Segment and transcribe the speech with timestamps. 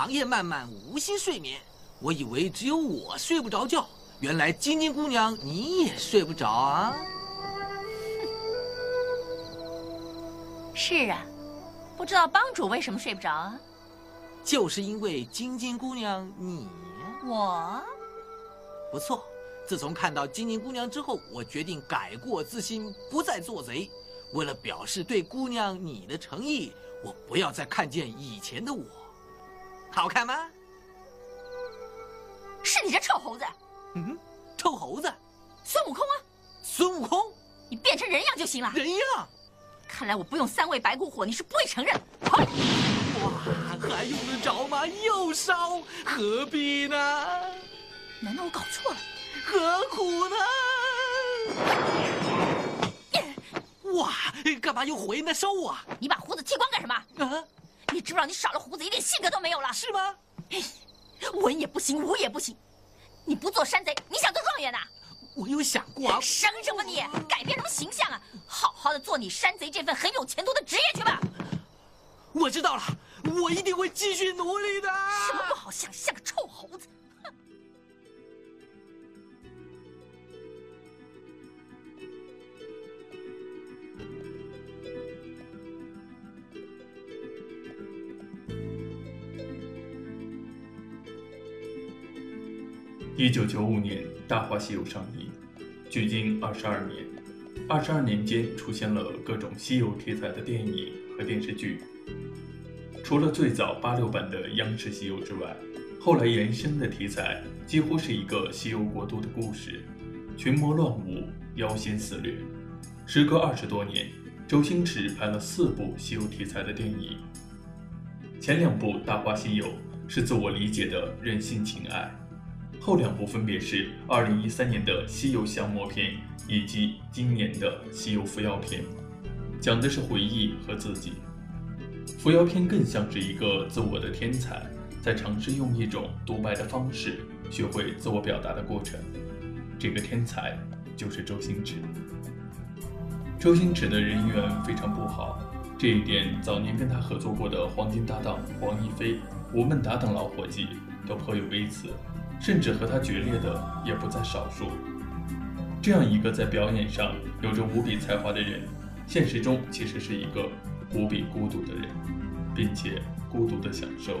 [0.00, 1.60] 长夜漫漫，无心睡眠。
[2.00, 3.86] 我以为只有我睡不着觉，
[4.20, 6.96] 原来晶晶姑娘你也睡不着啊！
[10.74, 11.22] 是啊，
[11.98, 13.60] 不知道帮主为什么睡不着啊？
[14.42, 16.66] 就是因为晶晶姑娘你，
[17.26, 17.82] 我
[18.90, 19.22] 不错。
[19.68, 23.90] 自从看到晶晶姑娘之后，我决定改过自新，不再做贼。
[24.32, 26.72] 为了表示对姑娘你的诚意，
[27.04, 28.82] 我不要再看见以前的我。
[29.92, 30.48] 好看吗？
[32.62, 33.44] 是你这臭猴子！
[33.94, 34.18] 嗯，
[34.56, 35.12] 臭猴子，
[35.64, 36.14] 孙悟空啊！
[36.62, 37.32] 孙悟空，
[37.68, 38.70] 你变成人样就行了。
[38.74, 39.28] 人样？
[39.88, 41.94] 看来我不用三味白骨火，你是不会承认。
[42.22, 42.38] 哇，
[43.80, 44.86] 还用得着吗？
[44.86, 46.96] 又烧，何必呢？
[48.20, 48.98] 难道我搞错了？
[49.44, 50.36] 何苦呢？
[53.94, 54.12] 哇，
[54.62, 55.84] 干嘛又回那烧啊？
[55.98, 56.94] 你把胡子剃光干什么？
[57.24, 57.44] 啊？
[58.00, 59.70] 你知不知道你少了胡子，一点性格都没有了？
[59.74, 60.16] 是吗？
[61.34, 62.56] 文也不行，武也不行，
[63.26, 64.78] 你不做山贼，你想做状元呐？
[65.34, 66.18] 我有想过啊。
[66.18, 67.04] 省什么你？
[67.28, 68.18] 改变什么形象啊？
[68.46, 71.20] 好好的做你山贼这份很有前途的职业去吧。
[72.32, 72.82] 我知道了，
[73.42, 74.88] 我一定会继续努力的。
[75.26, 76.88] 什么不好想，像个臭猴子。
[93.20, 95.28] 一九九五年，《大话西游》上映，
[95.90, 97.04] 距今二十二年。
[97.68, 101.82] 二十二年间，出现了各种西游题材的电影和电视剧。
[103.04, 105.54] 除了最早八六版的央视西游之外，
[106.00, 109.82] 后来延伸的题材几乎是一个西游国度的故事，
[110.34, 111.22] 群魔乱舞，
[111.56, 112.36] 妖仙肆虐。
[113.04, 114.08] 时隔二十多年，
[114.48, 117.18] 周星驰拍了四部西游题材的电影。
[118.40, 119.66] 前两部《大话西游》
[120.08, 122.10] 是自我理解的人性情爱。
[122.80, 126.12] 后两部分别是二零一三年的《西游降魔篇》
[126.48, 128.82] 以及今年的《西游伏妖篇》，
[129.60, 131.12] 讲的是回忆和自己。
[132.18, 134.62] 伏妖篇更像是一个自我的天才，
[135.02, 137.20] 在尝试用一种独白的方式
[137.50, 138.98] 学会自我表达的过程。
[139.78, 140.58] 这个天才
[140.96, 141.74] 就是周星驰。
[143.38, 145.38] 周星驰的人缘非常不好，
[145.78, 149.20] 这一点早年跟他合作过的黄金搭档黄一飞、
[149.52, 150.66] 吴孟达等老伙计
[151.06, 151.88] 都颇有微词。
[152.40, 154.70] 甚至和他决裂的也不在少数。
[155.82, 158.62] 这样一个在表演上有着无比才华的人，
[159.06, 160.48] 现实中其实是一个
[160.94, 161.84] 无比孤独的人，
[162.54, 163.00] 并且
[163.30, 164.20] 孤独的享受。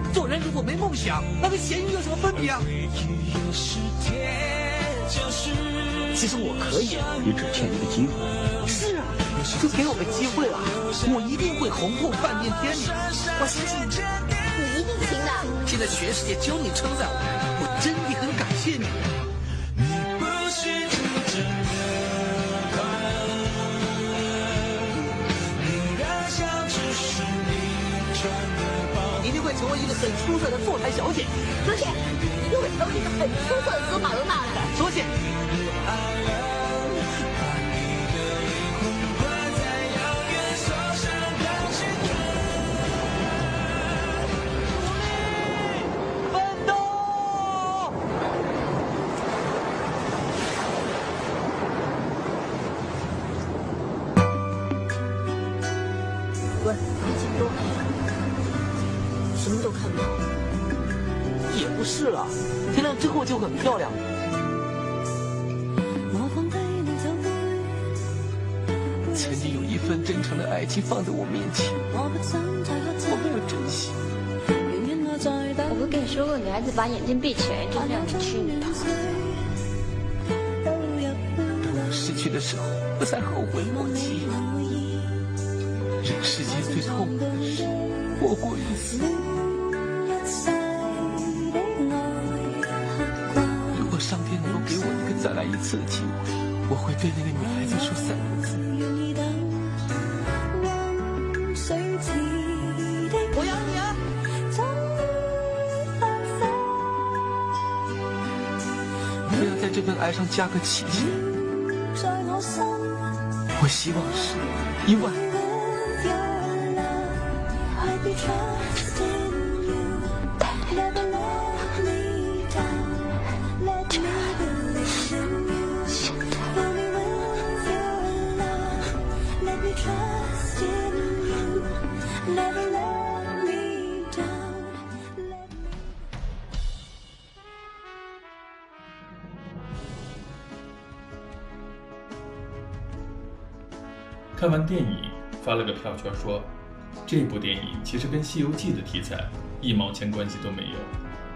[0.11, 2.59] 做人如果没梦想，那跟咸鱼有什么分别啊？
[6.13, 8.11] 其实我可以，你只欠一个机会。
[8.67, 9.03] 是啊，
[9.61, 10.57] 就给我个机会了，
[11.13, 12.93] 我一定会红透半边天的。
[13.39, 13.89] 我相信你，
[14.57, 15.31] 你一定行的。
[15.65, 17.15] 现在全世界只有你称赞我，
[17.61, 19.20] 我真的很感谢你。
[30.01, 31.27] 很出色的坐台小姐，
[31.63, 31.85] 多谢，
[32.49, 34.25] 你会成为一个很出色的司马伦
[63.71, 63.89] 漂亮。
[69.15, 72.09] 曾经有一份真诚的爱情放在我面前，我
[73.23, 73.91] 没有珍惜。
[75.69, 78.73] 我不跟你说过，女孩子把眼睛闭起来就是让你吃你糖。
[80.67, 82.63] 当我失去的时候，
[82.99, 84.27] 不再后悔莫及。
[86.03, 87.63] 人世间最痛苦的事，
[88.19, 88.99] 莫过于此。
[95.61, 96.33] 一个再来一次的机会，
[96.69, 98.57] 我会对那个女孩子说三个字：
[103.35, 103.95] 我养你啊！
[109.29, 111.07] 不要在这份爱上加个期限。
[113.63, 114.35] 我希望是
[114.91, 115.30] 一万。
[144.51, 145.09] 完电影，
[145.41, 146.41] 发了个票圈说，
[147.07, 149.23] 这部电影其实跟《西游记》的题材
[149.61, 150.77] 一毛钱关系都没有。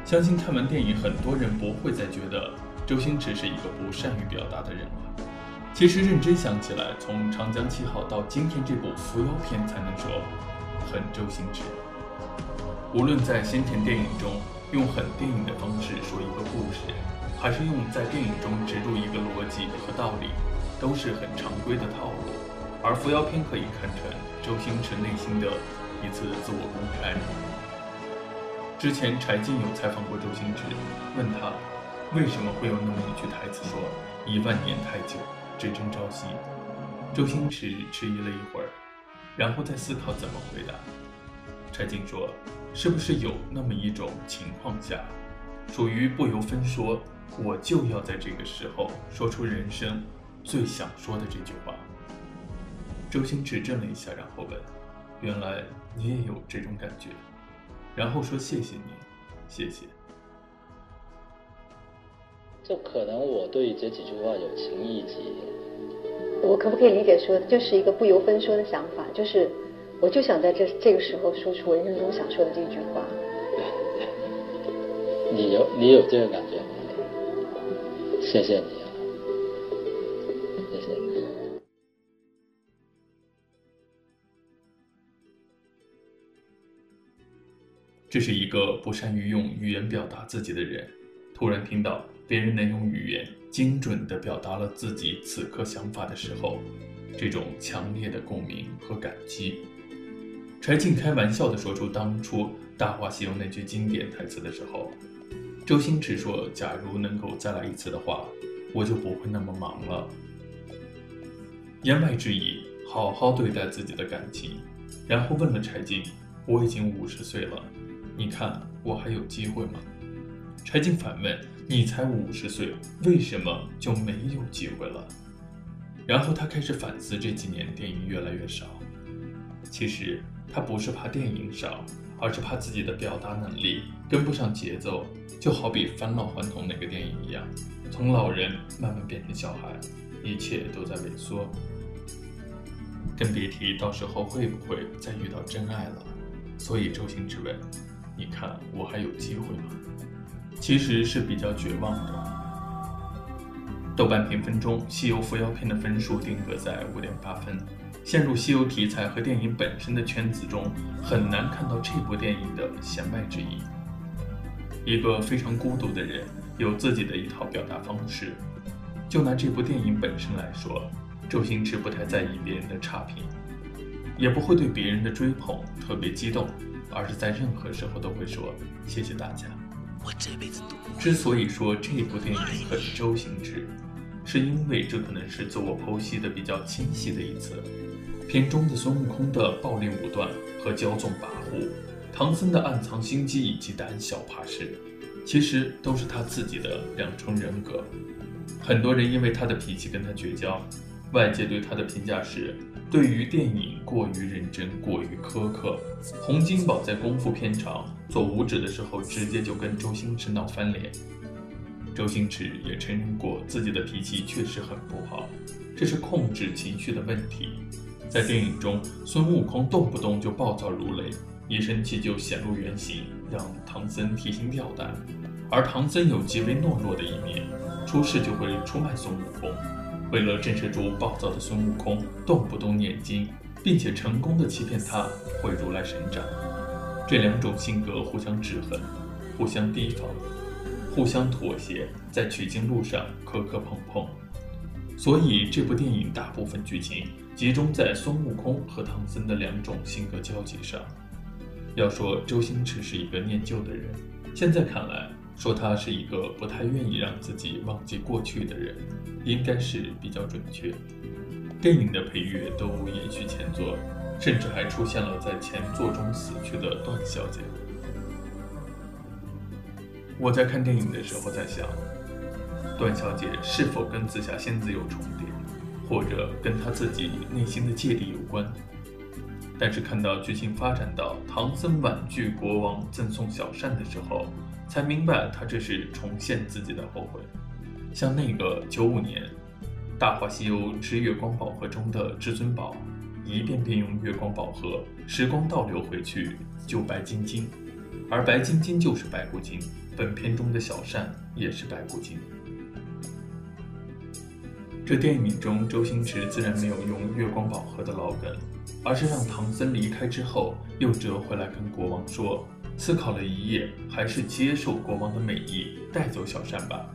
[0.04, 2.52] 相信看完电影，很多人不会再觉得
[2.86, 5.24] 周星驰是一个不善于表达的人了。
[5.74, 10.12] 其实认真想起来，从《长江七号》到今天这部《伏妖篇》，才能说
[10.92, 11.62] 很周星驰。
[12.94, 14.42] 无论在先前电影中
[14.74, 16.94] 用很电影的方式说一个故事，
[17.40, 20.28] 还是用在电影中植入一个逻辑和道理，
[20.82, 22.45] 都是很常规的套路。
[22.86, 24.06] 而《伏妖篇》可以看成
[24.44, 25.48] 周星驰内心的
[26.06, 27.18] 一次自我公开。
[28.78, 30.62] 之前柴静有采访过周星驰，
[31.18, 31.52] 问他
[32.16, 33.80] 为什么会有那么一句台词说
[34.30, 35.18] “一万年太久，
[35.58, 36.28] 只争朝夕”。
[37.12, 38.70] 周星驰迟疑了一会儿，
[39.36, 40.76] 然后再思考怎么回答。
[41.72, 42.30] 柴静说
[42.76, 45.04] ：“是不是有那么一种情况下，
[45.74, 47.02] 属于不由分说，
[47.44, 50.04] 我就要在这个时候说出人生
[50.44, 51.74] 最想说的这句话？”
[53.16, 54.60] 周星驰怔了一下，然后问
[55.24, 55.64] ：“原来
[55.96, 57.08] 你也有这种感觉？”
[57.96, 58.92] 然后说：“谢谢你，
[59.48, 59.86] 谢谢。”
[62.62, 65.16] 就可能我对这几句话有情意结。
[66.44, 69.50] 我可不可以理解说，就是一个不由分说的想法，就是
[70.02, 73.02] 我就想在这这个时候说出我人生中想说的这句话。
[75.32, 76.66] 你有你有这个感觉吗？
[78.22, 78.66] 谢谢你
[88.16, 90.90] 这是一个不善于用语言表达自己的人，
[91.34, 96.62] 突然听到别人能用语言精准地表达了自己此刻想法的时候，
[97.18, 99.56] 这种强烈的共鸣和感激。
[100.62, 102.44] 柴静开玩笑地说出当初
[102.78, 104.94] 《大话西游》那句经典台词的时候，
[105.66, 108.26] 周星驰说：“假如能够再来一次的话，
[108.74, 110.08] 我就不会那么忙了。”
[111.84, 114.52] 言外之意，好好对待自己的感情。
[115.06, 116.02] 然后问了柴静
[116.48, 117.62] ：“我已经五十岁了。”
[118.18, 119.80] 你看我还有机会吗？
[120.64, 121.40] 柴静反问
[121.70, 122.74] ：“你才五十岁，
[123.04, 125.08] 为什么就没有机会了？”
[126.08, 128.66] 然后他开始反思这几年电影越来越少。
[129.70, 131.86] 其实他不是怕电影少，
[132.20, 135.06] 而是怕自己的表达能力跟不上节奏。
[135.40, 137.48] 就好比《返老还童》那个电影一样，
[137.92, 139.80] 从老人慢慢变成小孩，
[140.24, 141.48] 一切都在萎缩。
[143.18, 146.04] 更别提到时候会不会再遇到真爱了。
[146.58, 147.56] 所以周星驰问。
[148.18, 149.72] 你看我还有机会吗？
[150.60, 152.36] 其实是比较绝望的。
[153.96, 157.58] 豆瓣评分中，《西游伏妖篇》的分数定格在五点八分。
[158.04, 163.60] 陷入西游题材和电影本身的圈子中，很难看到这部电影的弦外之音。
[164.86, 166.24] 一个非常孤独的人，
[166.58, 168.34] 有自己的一套表达方式。
[169.10, 170.90] 就拿这部电影本身来说，
[171.28, 173.24] 周星驰不太在意别人的差评，
[174.18, 176.48] 也不会对别人的追捧特别激动。
[176.92, 178.54] 而是在任何时候都会说
[178.88, 179.48] 谢谢大家。
[180.04, 182.40] 我这辈子都之所以说这部电影
[182.70, 183.68] 很周星驰，
[184.24, 187.54] 是因为这可能是自我剖析的比较清晰的一次。
[188.28, 190.30] 片中的孙悟空的暴力武断
[190.64, 191.68] 和骄纵跋扈，
[192.14, 194.78] 唐僧的暗藏心机以及胆小怕事，
[195.26, 197.84] 其实都是他自己的两重人格。
[198.62, 200.60] 很多人因为他的脾气跟他绝交，
[201.14, 202.56] 外界对他的评价是。
[202.96, 205.78] 对于电影过于认真，过于苛刻。
[206.22, 210.90] 洪金宝在功夫片场做武指的时候，直接就跟周星驰闹翻脸。
[211.94, 215.28] 周星驰也承认过自己的脾气确实很不好，
[215.76, 217.50] 这是控制情绪的问题。
[218.08, 221.10] 在电影中，孙悟空动不动就暴躁如雷，
[221.50, 224.96] 一生气就显露原形，让唐僧提心吊胆。
[225.52, 227.46] 而唐僧有极为懦弱的一面，
[227.86, 229.52] 出事就会出卖孙悟空。
[230.12, 233.28] 为了震慑住暴躁的孙悟空，动不动念经，
[233.64, 235.08] 并且成功的欺骗他
[235.42, 236.24] 会如来神掌。
[237.08, 238.80] 这两种性格互相制衡，
[239.38, 240.08] 互相提防，
[240.96, 244.08] 互相妥协，在取经路上磕磕碰碰。
[244.98, 250.80] 所以这部电影大部分剧情集中在孙悟空和唐僧的两种性格交集上。
[251.76, 253.94] 要说周星驰是一个念旧的人，
[254.34, 255.10] 现在看来。
[255.36, 258.76] 说他是一个不太愿意让自己忘记过去的人，
[259.24, 260.74] 应该是比较准确。
[261.62, 263.78] 电影的配乐都延续前作，
[264.20, 267.42] 甚至还出现了在前作中死去的段小姐。
[270.18, 271.68] 我在看电影的时候在想，
[272.78, 275.28] 段小姐是否跟紫霞仙子有重叠，
[275.90, 278.46] 或者跟她自己内心的芥蒂有关？
[279.60, 284.28] 但是看到剧情发展到唐僧婉拒国王赠送小扇的时候，
[284.76, 287.22] 才明白，他这是重现自己的后悔。
[287.94, 289.24] 像那个九五年
[289.98, 292.76] 《大话西游之月光宝盒》中的至尊宝，
[293.24, 296.36] 一遍遍用月光宝盒时光倒流回去
[296.68, 297.48] 救白晶晶，
[298.12, 299.58] 而白晶晶就是白骨精。
[299.96, 302.20] 本片中的小善也是白骨精。
[304.86, 308.30] 这电影中，周星驰自然没有用月光宝盒的老梗，
[308.84, 312.46] 而是让唐僧离开之后，又折回来跟国王说。
[312.78, 316.86] 思考了一夜，还是接受国王的美意，带走小善吧。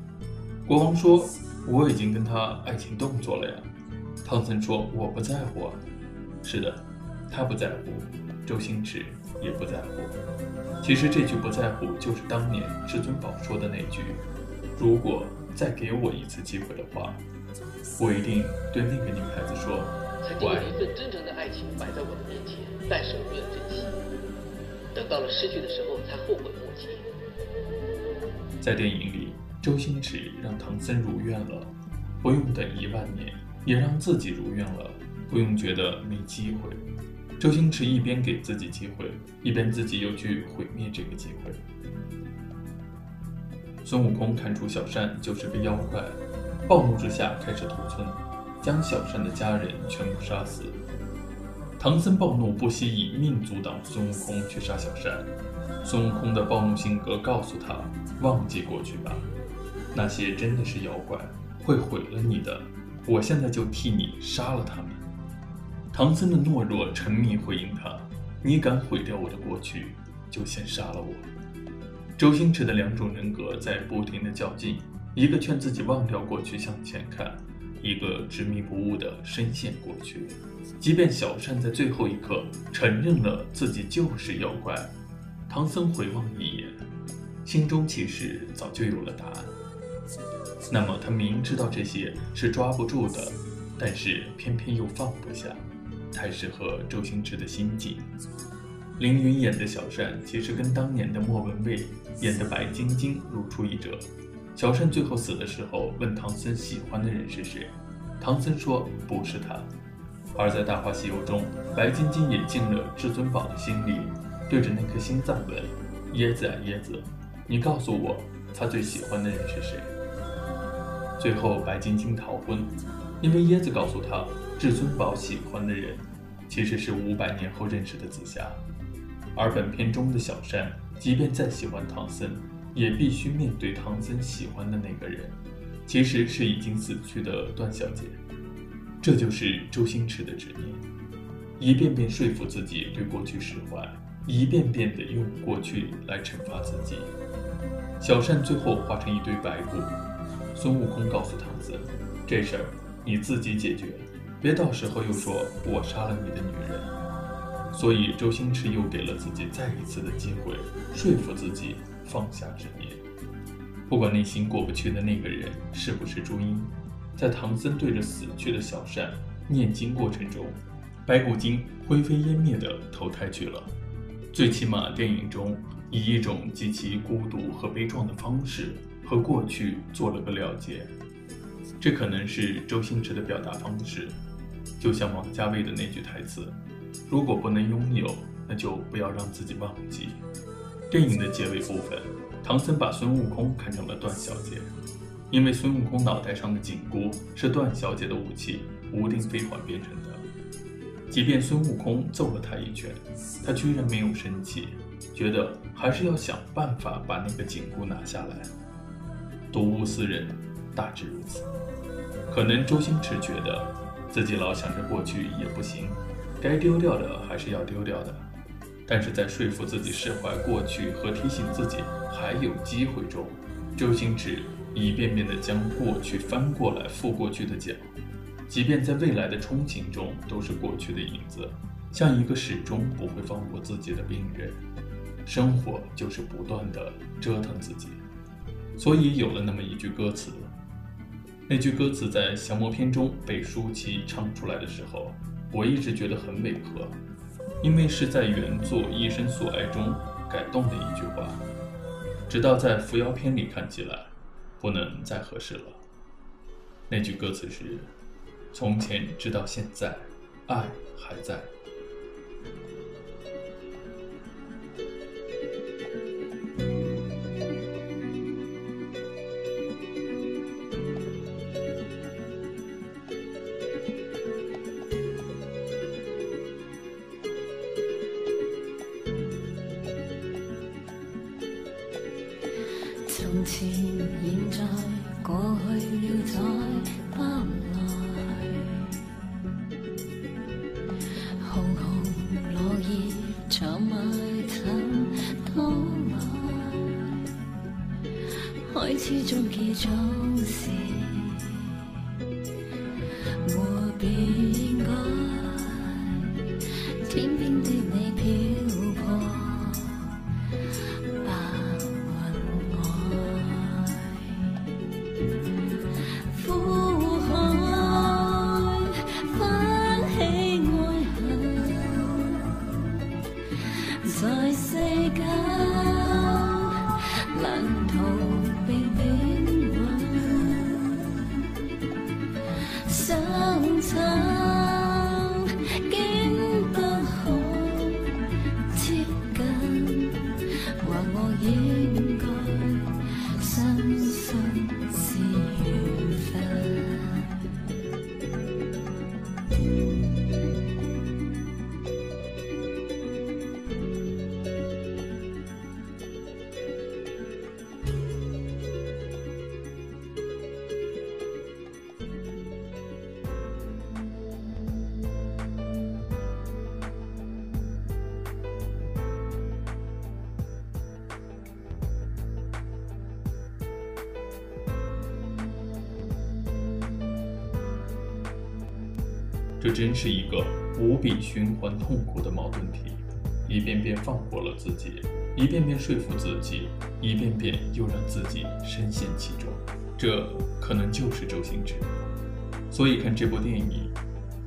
[0.67, 1.29] 国王说
[1.67, 3.55] ：“我已经跟他爱情动作了呀。”
[4.25, 5.73] 汤森说：“我不在乎。”啊。”
[6.43, 6.75] 是的，
[7.31, 7.93] 他不在乎，
[8.47, 9.05] 周星驰
[9.43, 9.89] 也不在乎。
[10.83, 14.01] 其实这句“不在乎”就是当年至尊宝说的那句
[14.79, 17.13] ：“如果再给我一次机会的话，
[17.99, 19.83] 我一定对那个女孩子说，
[20.41, 22.59] 我爱你。”一份真诚的爱情摆在我的面前，
[22.89, 23.85] 但是我没有珍惜。
[24.95, 26.89] 等到了失去的时候，才后悔莫及。
[28.61, 29.29] 在电影里，
[29.63, 31.67] 周星驰让唐僧如愿了，
[32.23, 33.29] 不用等一万年；
[33.65, 34.91] 也让自己如愿了，
[35.31, 36.71] 不用觉得没机会。
[37.39, 39.11] 周星驰一边给自己机会，
[39.43, 41.53] 一边自己又去毁灭这个机会。
[43.83, 46.05] 孙悟空看出小善就是个妖怪，
[46.69, 48.07] 暴怒之下开始屠村，
[48.61, 50.65] 将小善的家人全部杀死。
[51.83, 55.25] 唐僧暴怒，不惜以命阻挡孙悟空去杀小山。
[55.83, 57.75] 孙悟空的暴怒性格告诉他
[58.21, 59.17] ：“忘记过去吧，
[59.95, 61.19] 那些真的是妖怪，
[61.65, 62.61] 会毁了你的。
[63.07, 64.91] 我现在就替你杀了他们。”
[65.91, 67.99] 唐僧的懦弱沉迷回应他
[68.45, 69.87] ：“你敢毁掉我的过去，
[70.31, 71.15] 就先杀了我。”
[72.19, 74.77] 周星驰的两种人格在不停的较劲，
[75.15, 77.35] 一个劝自己忘掉过去向前看，
[77.83, 80.27] 一个执迷不悟的深陷过去。
[80.79, 84.75] 即便小善在最后一刻承认了自己就是妖怪，
[85.49, 86.69] 唐僧回望一眼，
[87.45, 89.45] 心中其实早就有了答案。
[90.73, 93.33] 那么他明知道这些是抓不住的，
[93.79, 95.49] 但是偏偏又放不下，
[96.13, 97.97] 太适合周星驰的心境。
[98.99, 101.87] 凌云演的小善其实跟当年的莫文蔚
[102.21, 103.99] 演的白晶晶如出一辙。
[104.61, 107.67] 小善最后死的时候问唐僧喜欢的人是谁，
[108.21, 109.59] 唐僧说不是他。
[110.37, 111.43] 而在《大话西游》中，
[111.75, 113.97] 白晶晶也进了至尊宝的心里，
[114.51, 115.65] 对着那颗心脏问
[116.13, 117.03] ：“椰子啊椰子，
[117.47, 118.19] 你告诉我，
[118.55, 119.81] 他最喜欢的人是谁？”
[121.19, 122.63] 最后，白晶晶逃婚，
[123.23, 124.27] 因为椰子告诉他，
[124.59, 125.97] 至尊宝喜欢的人
[126.51, 128.47] 其实是五百年后认识的紫霞。
[129.35, 132.29] 而本片中的小山，即便再喜欢唐僧，
[132.75, 135.31] 也必须面对唐僧喜欢的那个人，
[135.87, 138.05] 其实是已经死去的段小姐。
[139.03, 140.69] 这就是周星驰的执念，
[141.59, 143.89] 一遍遍说服自己对过去释怀，
[144.27, 146.97] 一遍遍的用过去来惩罚自己。
[148.01, 149.79] 小善最后化成一堆白骨，
[150.55, 151.75] 孙悟空告诉唐僧
[152.27, 152.65] ：“这事儿
[153.05, 153.87] 你自己解决，
[154.41, 156.81] 别到时候又说我杀了你的女人。”
[157.73, 160.55] 所以周星驰又给了自己再一次的机会，
[160.95, 162.91] 说服自己放下执念，
[163.89, 166.61] 不管内心过不去的那个人是不是朱茵。
[167.17, 169.13] 在唐僧对着死去的小善
[169.47, 170.47] 念经过程中，
[171.07, 173.63] 白骨精灰飞烟灭的投胎去了。
[174.33, 175.57] 最起码电影中
[175.91, 180.87] 以一种极其孤独和悲壮的方式和过去做了个了结。
[181.81, 184.09] 这可能是周星驰的表达方式，
[184.79, 186.51] 就像王家卫的那句台词
[187.11, 188.15] ：“如果不能拥有，
[188.49, 190.11] 那就不要让自己忘记。”
[190.91, 191.97] 电影的结尾部分，
[192.43, 194.61] 唐僧把孙悟空看成了段小姐，
[195.31, 200.09] 因为孙悟空脑袋上的紧箍是段小姐的武器无定飞环变成的。
[201.09, 202.91] 即便孙悟空揍了他一拳，
[203.47, 204.71] 他居然没有生气，
[205.15, 208.43] 觉得还是要想办法把那个紧箍拿下来。
[209.53, 210.27] 睹物思人，
[210.75, 211.45] 大致如此。
[212.33, 213.65] 可能周星驰觉得
[214.11, 215.87] 自己老想着过去也不行，
[216.41, 218.13] 该丢掉的还是要丢掉的。
[218.91, 221.77] 但是在说服自己释怀过去和提醒自己
[222.13, 223.25] 还有机会中，
[223.77, 224.41] 周星驰
[224.75, 227.73] 一遍遍地将过去翻过来覆过去的讲，
[228.49, 231.49] 即便在未来的憧憬中都是过去的影子，
[231.93, 234.51] 像一个始终不会放过自己的病人。
[235.25, 237.87] 生活就是不断地折腾自己，
[238.77, 240.33] 所以有了那么一句歌词。
[241.49, 245.15] 那句歌词在降魔篇中被舒淇唱出来的时候，
[245.53, 246.89] 我一直觉得很违和。
[247.63, 249.95] 因为是在原作《一生所爱》中
[250.31, 251.29] 改动的一句话，
[252.29, 254.07] 直到在《扶摇篇》里看起来
[254.59, 255.63] 不能再合适了。
[256.89, 257.79] 那句歌词是
[258.53, 259.95] ：“从前直到现在，
[260.47, 260.65] 爱
[260.97, 261.39] 还在。”
[379.61, 380.43] 这真是一个
[380.81, 382.93] 无比循环痛苦的矛盾体，
[383.47, 385.03] 一遍遍放过了自己，
[385.37, 386.69] 一遍遍说服自己，
[387.03, 389.51] 一遍遍又让自己深陷其中。
[389.99, 390.27] 这
[390.59, 391.75] 可能就是周星驰。
[392.71, 393.91] 所以看这部电影，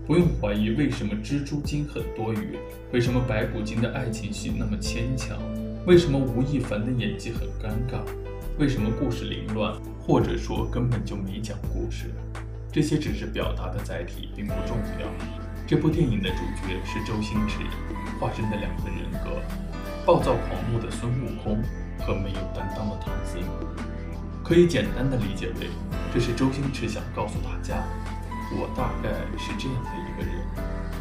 [0.08, 2.58] 不用怀疑为什么蜘蛛精很多余，
[2.92, 5.38] 为什么白骨精的爱情戏那么牵强，
[5.86, 8.02] 为什么吴亦凡的演技很尴尬，
[8.58, 12.10] 为什么故事凌乱，或者说根本就没讲故事。
[12.74, 15.08] 这些只是表达的载体，并不重要。
[15.68, 17.60] 这部电影的主角是周星驰
[18.20, 19.40] 化身的两个人格：
[20.04, 21.62] 暴躁狂怒的孙悟空
[22.00, 23.40] 和没有担当的唐僧。
[24.44, 25.70] 可以简单的理解为，
[26.12, 27.84] 这是周星驰想告诉大家，
[28.52, 30.44] 我大概是这样的一个人，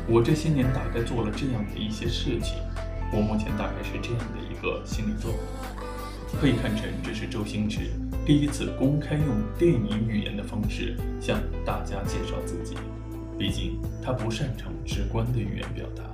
[0.06, 2.58] 我这些年大概做了这样的一些事情，
[3.10, 5.72] 我目前大概是这样的一个心理状态。
[6.38, 7.90] 可以看成这是周星驰
[8.24, 9.26] 第一次公开用
[9.58, 12.76] 电影语言的方式向大家介绍自己，
[13.36, 16.11] 毕竟他不擅长直观的语言表达。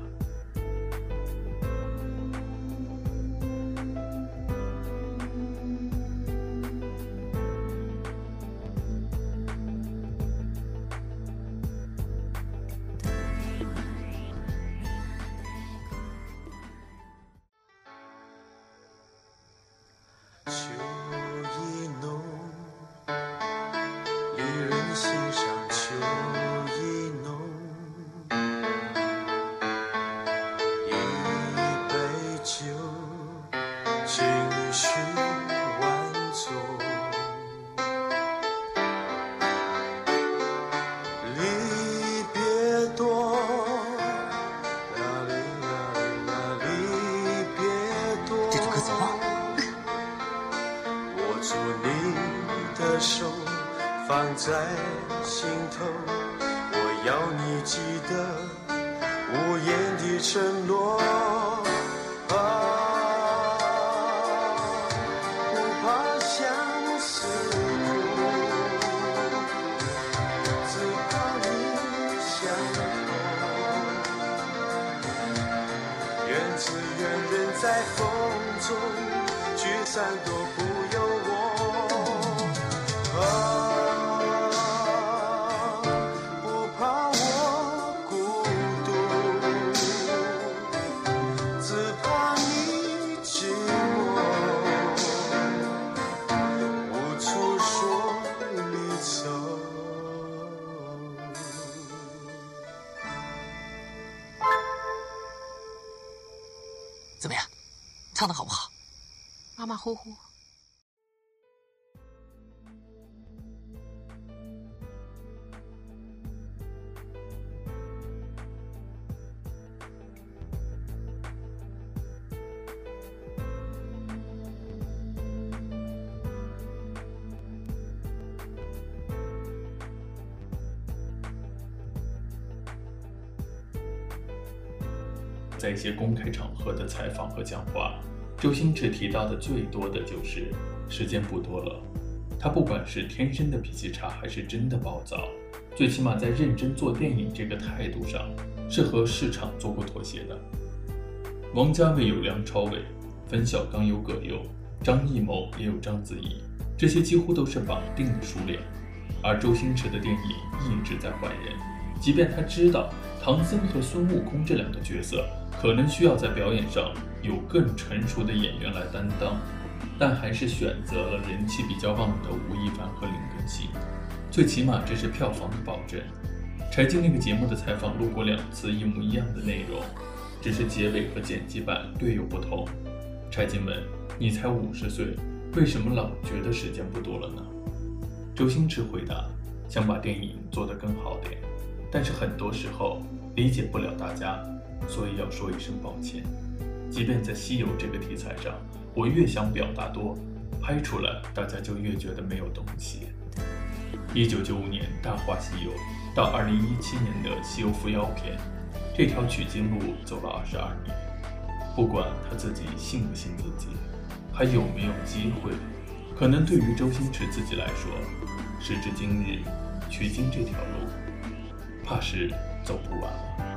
[79.99, 80.88] 再多不。
[109.89, 110.29] 呼呼。
[135.57, 137.99] 在一些公开场合的采访和讲话，
[138.41, 140.53] 周星驰提到的最多的就是
[140.89, 141.83] 时间不多了。
[142.39, 145.29] 他不管是天生的脾气差，还是真的暴躁，
[145.75, 148.31] 最起码在认真做电影这个态度上，
[148.71, 150.39] 是和市场做过妥协的。
[151.53, 152.79] 王家卫有梁朝伟，
[153.27, 154.41] 冯小刚有葛优，
[154.85, 156.37] 张艺谋也有章子怡，
[156.77, 158.61] 这些几乎都是绑定的熟脸。
[159.21, 160.21] 而周星驰的电影
[160.71, 161.53] 一直在换人，
[162.01, 162.89] 即便他知道
[163.21, 165.27] 唐僧和孙悟空这两个角色
[165.61, 169.37] 可能需要在表演上有更成熟的演员来担当，
[169.99, 173.69] 但还是选择了人气比较旺的吴亦凡和林更新，
[174.31, 176.01] 最起码这是票房的保证。
[176.71, 179.81] 柴静那个节目的采访录过两次一模一样的内容，
[180.41, 182.67] 只是结尾和剪辑版略有不同。
[183.31, 183.77] 柴静问
[184.19, 185.17] ：“你才五十岁，
[185.57, 187.43] 为什么老觉得时间不多了呢？”
[188.37, 189.25] 周星驰回答
[189.69, 191.41] ：“想把电影做得更好点，
[191.91, 193.03] 但是很多时候
[193.35, 194.39] 理解不了大家，
[194.87, 196.23] 所以要说一声抱歉。
[196.91, 198.55] 即便在西游这个题材上，
[198.95, 200.17] 我越想表达多，
[200.61, 203.09] 拍出来大家就越觉得没有东西。”
[204.15, 205.71] 一九九五年《大话西游》
[206.15, 208.37] 到二零一七年的《西游伏妖篇》，
[208.97, 210.97] 这条取经路走了二十二年。
[211.77, 213.69] 不管他自己信不信自己，
[214.33, 215.53] 还有没有机会，
[216.19, 217.93] 可能对于周星驰自己来说，
[218.59, 219.45] 时至今日，
[219.89, 220.89] 取经这条路，
[221.85, 222.33] 怕是
[222.65, 223.48] 走不完了。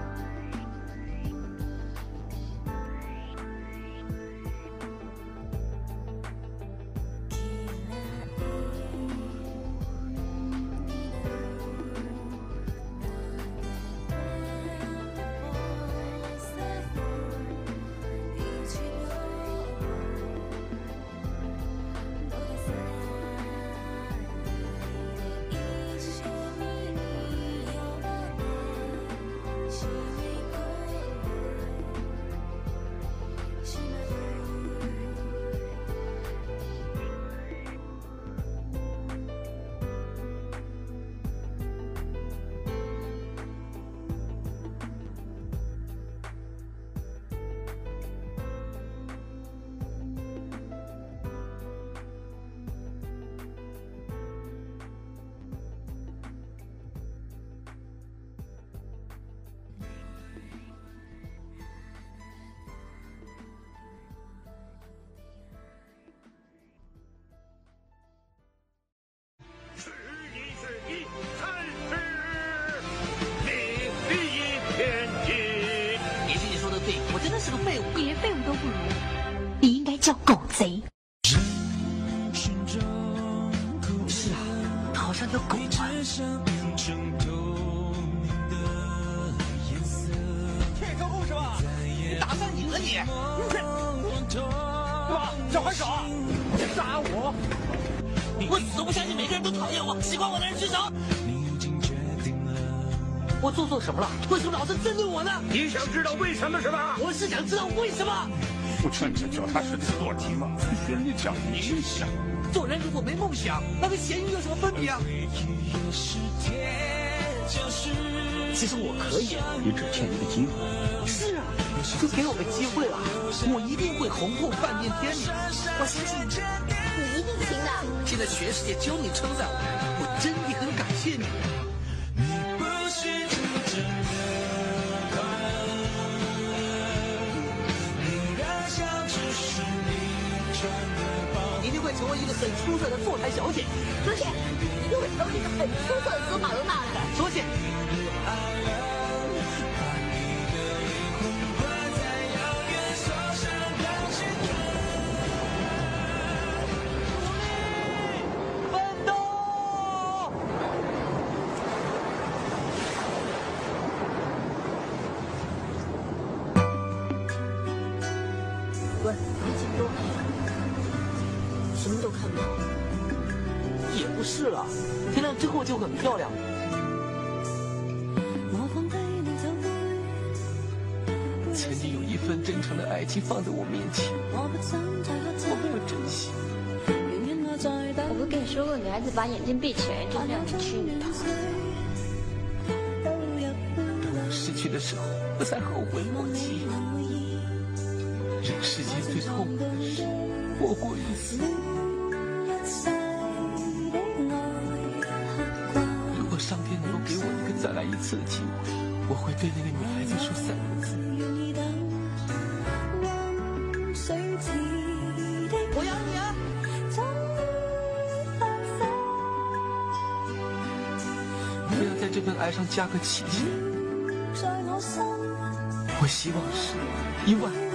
[80.01, 80.81] 叫狗贼。
[84.07, 84.37] 是啊，
[84.91, 85.59] 他好像条狗啊。
[90.79, 92.97] 骗个故事吧，你打算赢了你？
[95.11, 95.85] 哇，小还手，
[96.75, 97.31] 杀我！
[98.49, 100.91] 我死都不相信每个人都讨厌我，喜欢我的人举手。
[103.39, 104.09] 我做错什么了？
[104.31, 105.31] 为什么老是针对我呢？
[105.51, 106.97] 你想知道为什么是吧？
[106.99, 108.27] 我是想知道为什么。
[108.81, 110.49] 不趁着脚踏实地做题吗？
[110.87, 112.07] 学你讲理想。
[112.51, 114.99] 做人如果没梦想，那跟咸鱼有什么分别啊？
[118.55, 120.51] 其实我可以，你只欠一个机会。
[121.05, 121.43] 是啊，
[122.01, 122.97] 就给我个机会了，
[123.53, 125.31] 我一定会红透半边天的。
[125.79, 126.41] 我相信你，
[126.97, 127.69] 你一定行的。
[128.05, 129.55] 现在全世界只有你称赞我，
[130.01, 131.60] 我真的很感谢你。
[142.15, 143.63] 一定会成为一个很出色的坐台小姐。
[144.03, 146.99] 苏谢，一定会成为一个很出色的索马罗娜的。
[147.15, 147.41] 苏谢。
[147.41, 148.00] 喂，
[175.81, 176.29] 很漂亮。
[181.55, 184.05] 曾经有一份真诚的爱情放在我面前，
[184.37, 184.47] 我
[185.63, 186.29] 没有珍惜。
[188.09, 191.09] 我不跟你说过，女孩子把眼睛闭起来就这样去你他。
[192.67, 195.01] 等我失去的时候，
[195.37, 196.61] 不再后悔莫及。
[198.43, 200.03] 人世间最痛苦的事，
[200.59, 201.39] 莫过于此。
[207.61, 208.71] 再来一次的机会，
[209.07, 210.97] 我会对那个女孩子说三个字：
[215.75, 216.33] 我养你啊！
[221.69, 223.45] 不要在这份爱上加个期限。
[226.01, 226.73] 我希望是
[227.29, 227.70] 一万。